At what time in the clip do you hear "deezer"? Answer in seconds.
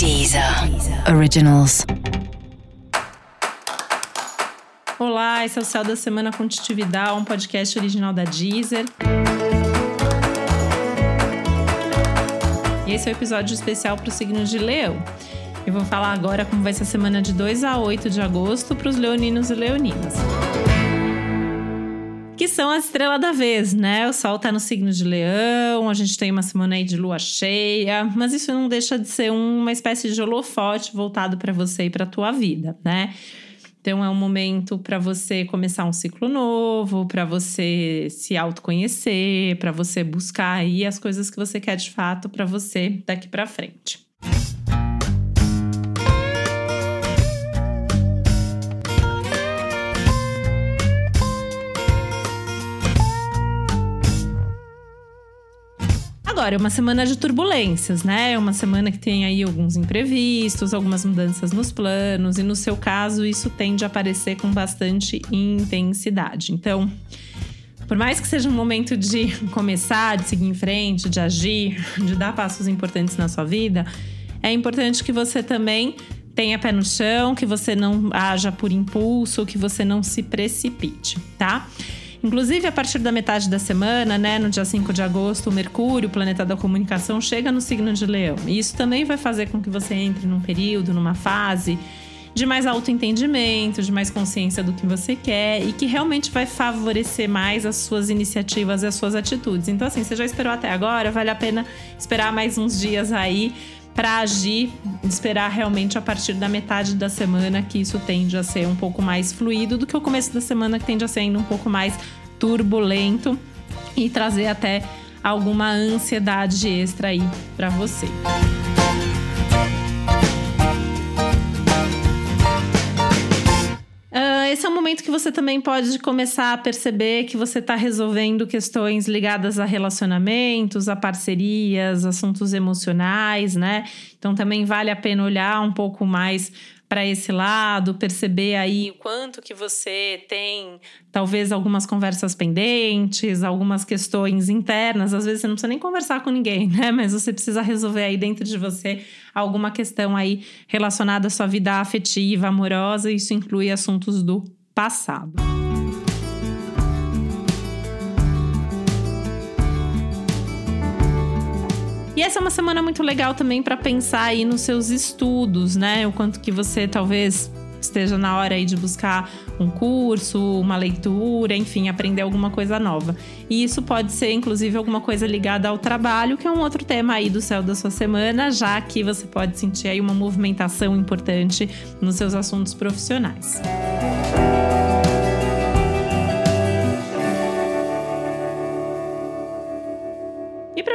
0.00-0.42, 8.24-8.86